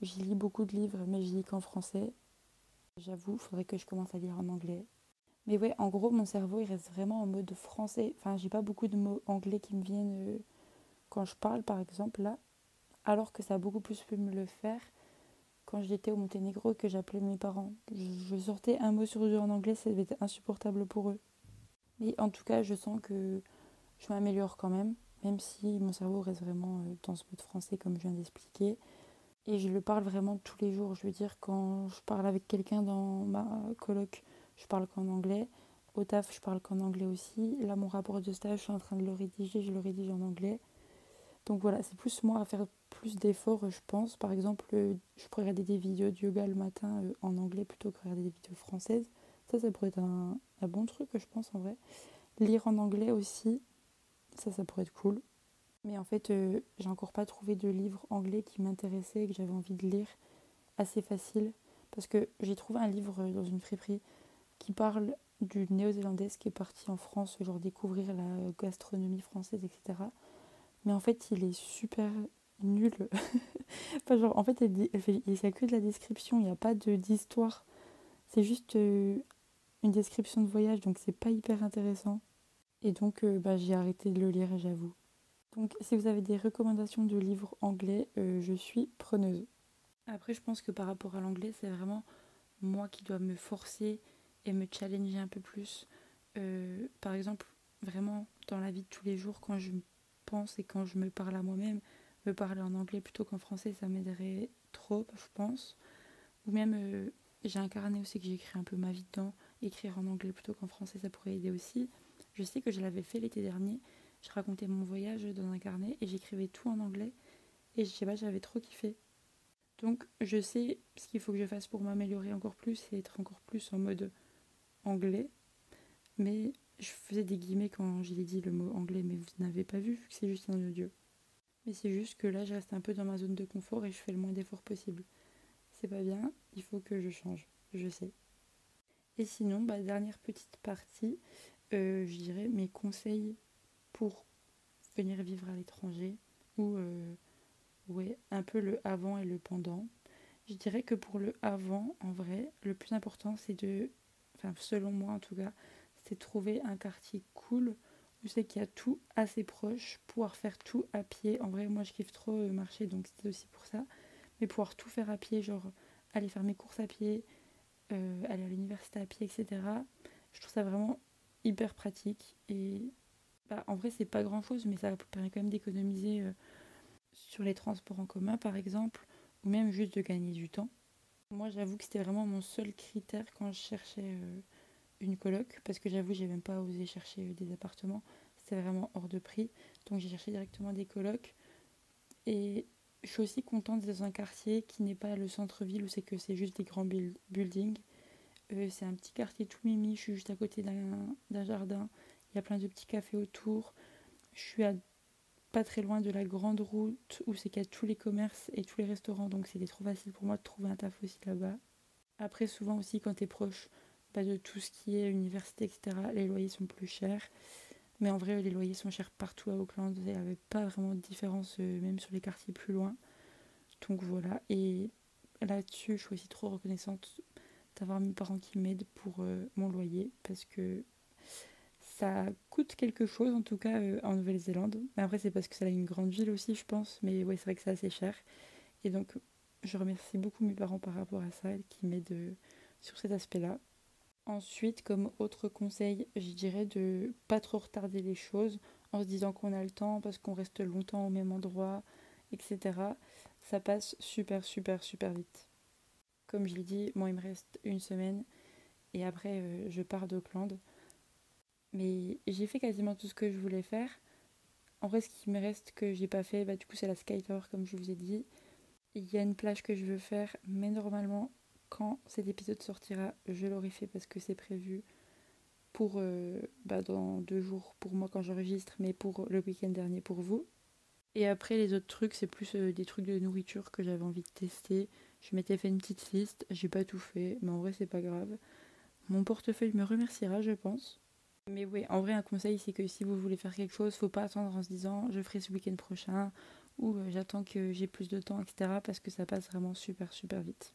[0.00, 2.12] J'y lis beaucoup de livres, mais je lis qu'en français.
[2.96, 4.86] J'avoue, il faudrait que je commence à lire en anglais.
[5.46, 8.14] Mais ouais, en gros, mon cerveau, il reste vraiment en mode français.
[8.18, 10.38] Enfin, j'ai pas beaucoup de mots anglais qui me viennent euh,
[11.08, 12.38] quand je parle, par exemple, là.
[13.04, 14.80] Alors que ça a beaucoup plus pu me le faire
[15.68, 17.74] quand j'étais au Monténégro que j'appelais mes parents.
[17.92, 21.18] Je sortais un mot sur deux en anglais, ça devait être insupportable pour eux.
[22.00, 23.42] Mais en tout cas, je sens que
[23.98, 27.76] je m'améliore quand même, même si mon cerveau reste vraiment euh, dans ce mode français,
[27.76, 28.78] comme je viens d'expliquer.
[29.46, 30.94] Et je le parle vraiment tous les jours.
[30.94, 33.46] Je veux dire, quand je parle avec quelqu'un dans ma
[33.78, 34.24] coloc,
[34.56, 35.48] je parle qu'en anglais.
[35.96, 37.56] Au taf, je parle qu'en anglais aussi.
[37.60, 40.10] Là, mon rapport de stage, je suis en train de le rédiger, je le rédige
[40.10, 40.60] en anglais.
[41.44, 44.16] Donc voilà, c'est plus moi à faire plus d'efforts, je pense.
[44.16, 47.90] Par exemple, je pourrais regarder des vidéos de yoga le matin euh, en anglais plutôt
[47.90, 49.08] que regarder des vidéos françaises.
[49.50, 51.76] Ça, ça pourrait être un, bon truc, je pense, en vrai.
[52.38, 53.60] Lire en anglais aussi,
[54.36, 55.20] ça, ça pourrait être cool.
[55.84, 59.34] Mais en fait, euh, j'ai encore pas trouvé de livre anglais qui m'intéressait et que
[59.34, 60.08] j'avais envie de lire
[60.76, 61.52] assez facile.
[61.90, 64.00] Parce que j'ai trouvé un livre dans une friperie
[64.58, 69.98] qui parle d'une néo-zélandaise qui est partie en France, genre découvrir la gastronomie française, etc.
[70.84, 72.10] Mais en fait, il est super
[72.62, 72.92] nul.
[74.10, 77.64] en fait, il n'y a que de la description, il n'y a pas d'histoire.
[78.28, 79.16] C'est juste euh,
[79.82, 82.20] une description de voyage, donc c'est pas hyper intéressant.
[82.82, 84.92] Et donc, euh, bah, j'ai arrêté de le lire, j'avoue.
[85.56, 89.46] Donc si vous avez des recommandations de livres anglais, euh, je suis preneuse.
[90.06, 92.04] Après, je pense que par rapport à l'anglais, c'est vraiment
[92.60, 94.00] moi qui dois me forcer
[94.44, 95.86] et me challenger un peu plus.
[97.00, 97.48] Par exemple,
[97.82, 99.72] vraiment dans la vie de tous les jours, quand je
[100.24, 101.80] pense et quand je me parle à moi-même,
[102.32, 105.76] parler en anglais plutôt qu'en français, ça m'aiderait trop, je pense.
[106.46, 107.10] Ou même, euh,
[107.44, 109.34] j'ai un carnet aussi que j'écris un peu ma vie dedans.
[109.62, 111.90] Écrire en anglais plutôt qu'en français, ça pourrait aider aussi.
[112.34, 113.80] Je sais que je l'avais fait l'été dernier.
[114.22, 117.12] Je racontais mon voyage dans un carnet et j'écrivais tout en anglais.
[117.76, 118.96] Et je sais pas, j'avais trop kiffé.
[119.80, 123.20] Donc je sais ce qu'il faut que je fasse pour m'améliorer encore plus et être
[123.20, 124.10] encore plus en mode
[124.84, 125.30] anglais.
[126.18, 129.78] Mais je faisais des guillemets quand j'ai dit le mot anglais, mais vous n'avez pas
[129.78, 130.90] vu vu que c'est juste un audio.
[131.68, 133.92] Mais c'est juste que là, je reste un peu dans ma zone de confort et
[133.92, 135.04] je fais le moins d'efforts possible.
[135.70, 138.10] C'est pas bien, il faut que je change, je sais.
[139.18, 141.18] Et sinon, bah, dernière petite partie,
[141.74, 143.36] euh, je dirais mes conseils
[143.92, 144.24] pour
[144.96, 146.16] venir vivre à l'étranger
[146.56, 147.14] ou euh,
[147.88, 149.86] ouais, un peu le avant et le pendant.
[150.48, 153.90] Je dirais que pour le avant, en vrai, le plus important c'est de,
[154.36, 155.52] enfin selon moi en tout cas,
[156.04, 157.76] c'est trouver un quartier cool
[158.24, 161.40] où c'est qu'il y a tout assez proche, pouvoir faire tout à pied.
[161.40, 163.84] En vrai, moi je kiffe trop euh, marcher donc c'est aussi pour ça.
[164.40, 165.70] Mais pouvoir tout faire à pied, genre
[166.14, 167.24] aller faire mes courses à pied,
[167.92, 169.62] euh, aller à l'université à pied, etc.
[170.32, 170.98] Je trouve ça vraiment
[171.44, 172.92] hyper pratique et
[173.48, 176.32] bah, en vrai c'est pas grand chose mais ça permet quand même d'économiser euh,
[177.12, 179.06] sur les transports en commun par exemple
[179.44, 180.68] ou même juste de gagner du temps.
[181.30, 184.18] Moi j'avoue que c'était vraiment mon seul critère quand je cherchais
[185.00, 188.02] une coloc parce que j'avoue j'ai même pas osé chercher des appartements.
[188.36, 189.50] C'était vraiment hors de prix.
[189.86, 191.34] Donc j'ai cherché directement des colocs.
[192.26, 192.66] Et
[193.04, 196.02] je suis aussi contente d'être dans un quartier qui n'est pas le centre-ville où c'est
[196.02, 197.78] que c'est juste des grands buildings.
[198.52, 199.96] Euh, c'est un petit quartier tout mimi.
[199.96, 201.88] Je suis juste à côté d'un jardin.
[202.32, 203.74] Il y a plein de petits cafés autour.
[204.34, 204.74] Je suis à
[205.52, 208.50] pas très loin de la grande route où c'est qu'il y a tous les commerces
[208.52, 209.28] et tous les restaurants.
[209.28, 211.56] Donc c'était trop facile pour moi de trouver un taf aussi là-bas.
[212.18, 213.68] Après souvent aussi quand tu es proche
[214.24, 215.96] de tout ce qui est université, etc.
[216.14, 217.22] Les loyers sont plus chers.
[218.00, 219.96] Mais en vrai, les loyers sont chers partout à Auckland.
[219.96, 222.94] Il n'y avait pas vraiment de différence, euh, même sur les quartiers plus loin.
[223.88, 224.40] Donc voilà.
[224.48, 224.90] Et
[225.42, 227.20] là-dessus, je suis aussi trop reconnaissante
[227.76, 230.12] d'avoir mes parents qui m'aident pour euh, mon loyer.
[230.22, 230.84] Parce que
[231.80, 234.80] ça coûte quelque chose, en tout cas, euh, en Nouvelle-Zélande.
[234.96, 237.00] Mais après, c'est parce que c'est une grande ville aussi, je pense.
[237.02, 238.14] Mais ouais, c'est vrai que c'est assez cher.
[238.84, 239.18] Et donc,
[239.64, 242.36] je remercie beaucoup mes parents par rapport à ça, qui m'aident
[242.80, 243.58] sur cet aspect-là.
[244.28, 248.60] Ensuite, comme autre conseil, je dirais de pas trop retarder les choses
[248.92, 251.82] en se disant qu'on a le temps parce qu'on reste longtemps au même endroit,
[252.32, 252.78] etc.
[253.40, 255.48] Ça passe super, super, super vite.
[256.26, 258.22] Comme je l'ai dit, moi il me reste une semaine
[258.92, 260.58] et après euh, je pars d'Auckland.
[261.72, 263.88] Mais j'ai fait quasiment tout ce que je voulais faire.
[264.82, 266.94] En vrai, ce qui me reste que j'ai pas fait, bah, du coup, c'est la
[266.94, 268.24] skater, comme je vous ai dit.
[268.94, 271.30] Il y a une plage que je veux faire, mais normalement,
[271.68, 274.82] quand cet épisode sortira, je l'aurai fait parce que c'est prévu
[275.72, 280.00] pour euh, bah, dans deux jours pour moi quand j'enregistre, mais pour le week-end dernier
[280.00, 280.46] pour vous.
[281.14, 284.22] Et après les autres trucs, c'est plus euh, des trucs de nourriture que j'avais envie
[284.22, 284.88] de tester.
[285.20, 288.00] Je m'étais fait une petite liste, j'ai pas tout fait, mais en vrai c'est pas
[288.00, 288.36] grave.
[289.08, 291.00] Mon portefeuille me remerciera, je pense.
[291.48, 294.08] Mais oui, en vrai un conseil c'est que si vous voulez faire quelque chose, faut
[294.08, 296.30] pas attendre en se disant je ferai ce week-end prochain
[296.78, 298.80] ou euh, j'attends que j'ai plus de temps, etc.
[298.82, 300.74] Parce que ça passe vraiment super super vite.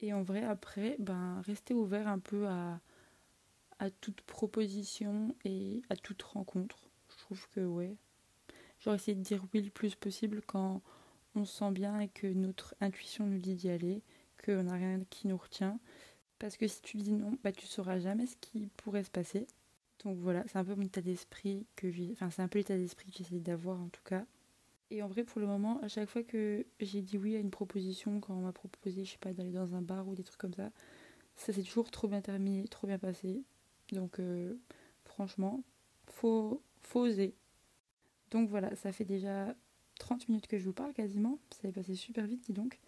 [0.00, 2.80] Et en vrai, après, ben, rester ouvert un peu à,
[3.78, 6.90] à toute proposition et à toute rencontre.
[7.10, 7.96] Je trouve que, ouais.
[8.80, 10.82] J'aurais essayé de dire oui le plus possible quand
[11.34, 14.02] on se sent bien et que notre intuition nous dit d'y aller,
[14.44, 15.78] qu'on n'a rien qui nous retient.
[16.38, 19.46] Parce que si tu dis non, bah, tu sauras jamais ce qui pourrait se passer.
[20.04, 22.10] Donc voilà, c'est un peu mon état d'esprit que j'ai.
[22.12, 24.24] Enfin, c'est un peu l'état d'esprit que j'essaie d'avoir en tout cas.
[24.90, 27.50] Et en vrai, pour le moment, à chaque fois que j'ai dit oui à une
[27.50, 30.40] proposition, quand on m'a proposé, je sais pas, d'aller dans un bar ou des trucs
[30.40, 30.70] comme ça,
[31.34, 33.42] ça s'est toujours trop bien terminé, trop bien passé.
[33.92, 34.54] Donc, euh,
[35.04, 35.62] franchement,
[36.06, 36.62] faut,
[36.94, 37.34] oser.
[38.30, 39.54] Donc voilà, ça fait déjà
[39.98, 41.38] 30 minutes que je vous parle quasiment.
[41.50, 42.80] Ça est passé super vite, dis donc.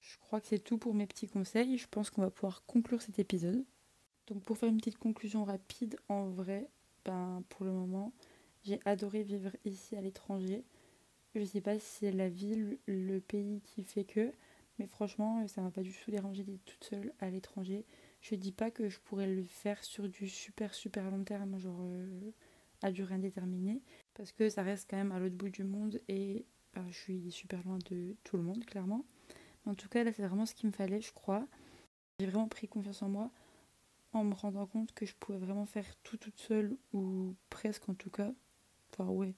[0.00, 1.78] Je crois que c'est tout pour mes petits conseils.
[1.78, 3.64] Je pense qu'on va pouvoir conclure cet épisode.
[4.26, 6.68] Donc pour faire une petite conclusion rapide, en vrai,
[7.04, 8.12] ben, pour le moment,
[8.62, 10.64] j'ai adoré vivre ici à l'étranger.
[11.34, 14.32] Je sais pas si c'est la ville, le pays qui fait que,
[14.78, 17.84] mais franchement, ça m'a pas du tout dérangé d'être toute seule à l'étranger.
[18.20, 21.78] Je dis pas que je pourrais le faire sur du super super long terme, genre
[21.82, 22.32] euh,
[22.82, 23.80] à durée indéterminée,
[24.14, 27.30] parce que ça reste quand même à l'autre bout du monde et bah, je suis
[27.30, 29.04] super loin de tout le monde, clairement.
[29.64, 31.46] Mais en tout cas, là, c'est vraiment ce qu'il me fallait, je crois.
[32.18, 33.30] J'ai vraiment pris confiance en moi
[34.12, 37.94] en me rendant compte que je pouvais vraiment faire tout toute seule, ou presque en
[37.94, 38.32] tout cas.
[38.92, 39.34] Enfin, ouais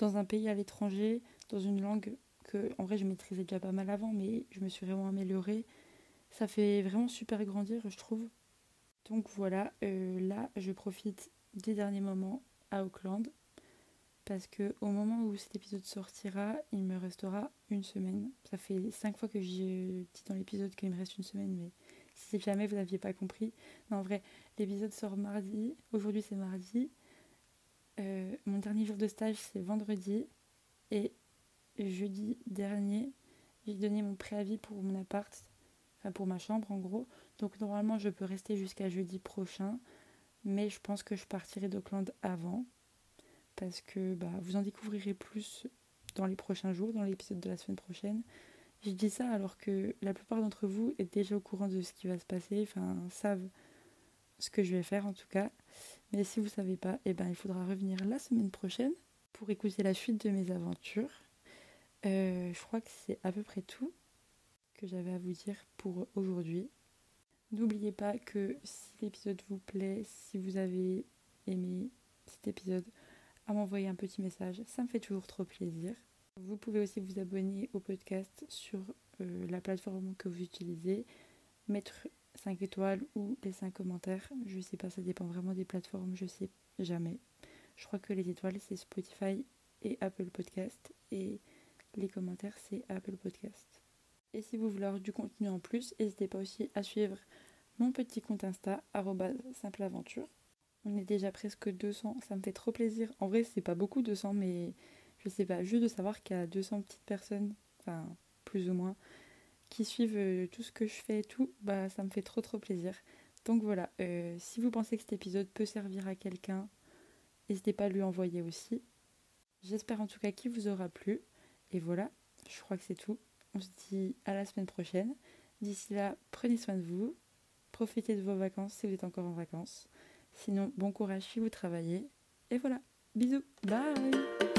[0.00, 3.70] dans un pays à l'étranger, dans une langue que en vrai je maîtrisais déjà pas
[3.70, 5.64] mal avant, mais je me suis vraiment améliorée.
[6.30, 8.26] Ça fait vraiment super grandir, je trouve.
[9.08, 13.28] Donc voilà, euh, là je profite des derniers moments à Auckland.
[14.24, 18.30] parce que au moment où cet épisode sortira, il me restera une semaine.
[18.44, 21.72] Ça fait cinq fois que j'ai dit dans l'épisode qu'il me reste une semaine, mais
[22.14, 23.52] si jamais vous n'aviez pas compris,
[23.90, 24.22] non, en vrai,
[24.58, 25.74] l'épisode sort mardi.
[25.92, 26.90] Aujourd'hui, c'est mardi.
[28.00, 30.26] Euh, mon dernier jour de stage, c'est vendredi.
[30.90, 31.12] Et
[31.78, 33.12] jeudi dernier,
[33.66, 35.44] j'ai donné mon préavis pour mon appart,
[35.98, 37.06] enfin pour ma chambre en gros.
[37.38, 39.78] Donc normalement, je peux rester jusqu'à jeudi prochain.
[40.44, 42.64] Mais je pense que je partirai d'Auckland avant.
[43.56, 45.66] Parce que bah, vous en découvrirez plus
[46.14, 48.22] dans les prochains jours, dans l'épisode de la semaine prochaine.
[48.82, 51.92] Je dis ça alors que la plupart d'entre vous est déjà au courant de ce
[51.92, 53.46] qui va se passer, enfin savent
[54.40, 55.50] ce que je vais faire en tout cas.
[56.12, 58.92] Mais si vous ne savez pas, eh ben, il faudra revenir la semaine prochaine
[59.32, 61.10] pour écouter la suite de mes aventures.
[62.06, 63.92] Euh, je crois que c'est à peu près tout
[64.74, 66.68] que j'avais à vous dire pour aujourd'hui.
[67.52, 71.04] N'oubliez pas que si l'épisode vous plaît, si vous avez
[71.46, 71.90] aimé
[72.26, 72.84] cet épisode,
[73.46, 75.94] à m'envoyer un petit message, ça me fait toujours trop plaisir.
[76.36, 78.80] Vous pouvez aussi vous abonner au podcast sur
[79.20, 81.04] euh, la plateforme que vous utilisez,
[81.68, 84.28] mettre 5 étoiles ou les 5 commentaires.
[84.46, 87.18] Je sais pas, ça dépend vraiment des plateformes, je sais jamais.
[87.76, 89.44] Je crois que les étoiles c'est Spotify
[89.82, 91.40] et Apple Podcast et
[91.96, 93.80] les commentaires c'est Apple Podcast.
[94.32, 97.16] Et si vous voulez avoir du contenu en plus, n'hésitez pas aussi à suivre
[97.78, 98.82] mon petit compte Insta,
[99.54, 100.28] simpleaventure.
[100.84, 103.12] On est déjà presque 200, ça me fait trop plaisir.
[103.18, 104.72] En vrai, c'est pas beaucoup 200, mais
[105.18, 108.06] je sais pas, juste de savoir qu'il y a 200 petites personnes, enfin
[108.44, 108.96] plus ou moins,
[109.70, 112.42] qui suivent euh, tout ce que je fais et tout, bah ça me fait trop
[112.42, 112.94] trop plaisir.
[113.46, 116.68] Donc voilà, euh, si vous pensez que cet épisode peut servir à quelqu'un,
[117.48, 118.82] n'hésitez pas à lui envoyer aussi.
[119.62, 121.22] J'espère en tout cas qu'il vous aura plu.
[121.70, 122.10] Et voilà,
[122.48, 123.18] je crois que c'est tout.
[123.54, 125.14] On se dit à la semaine prochaine.
[125.60, 127.16] D'ici là, prenez soin de vous.
[127.72, 129.88] Profitez de vos vacances si vous êtes encore en vacances.
[130.34, 132.08] Sinon, bon courage si vous travaillez.
[132.50, 132.80] Et voilà,
[133.14, 134.49] bisous, bye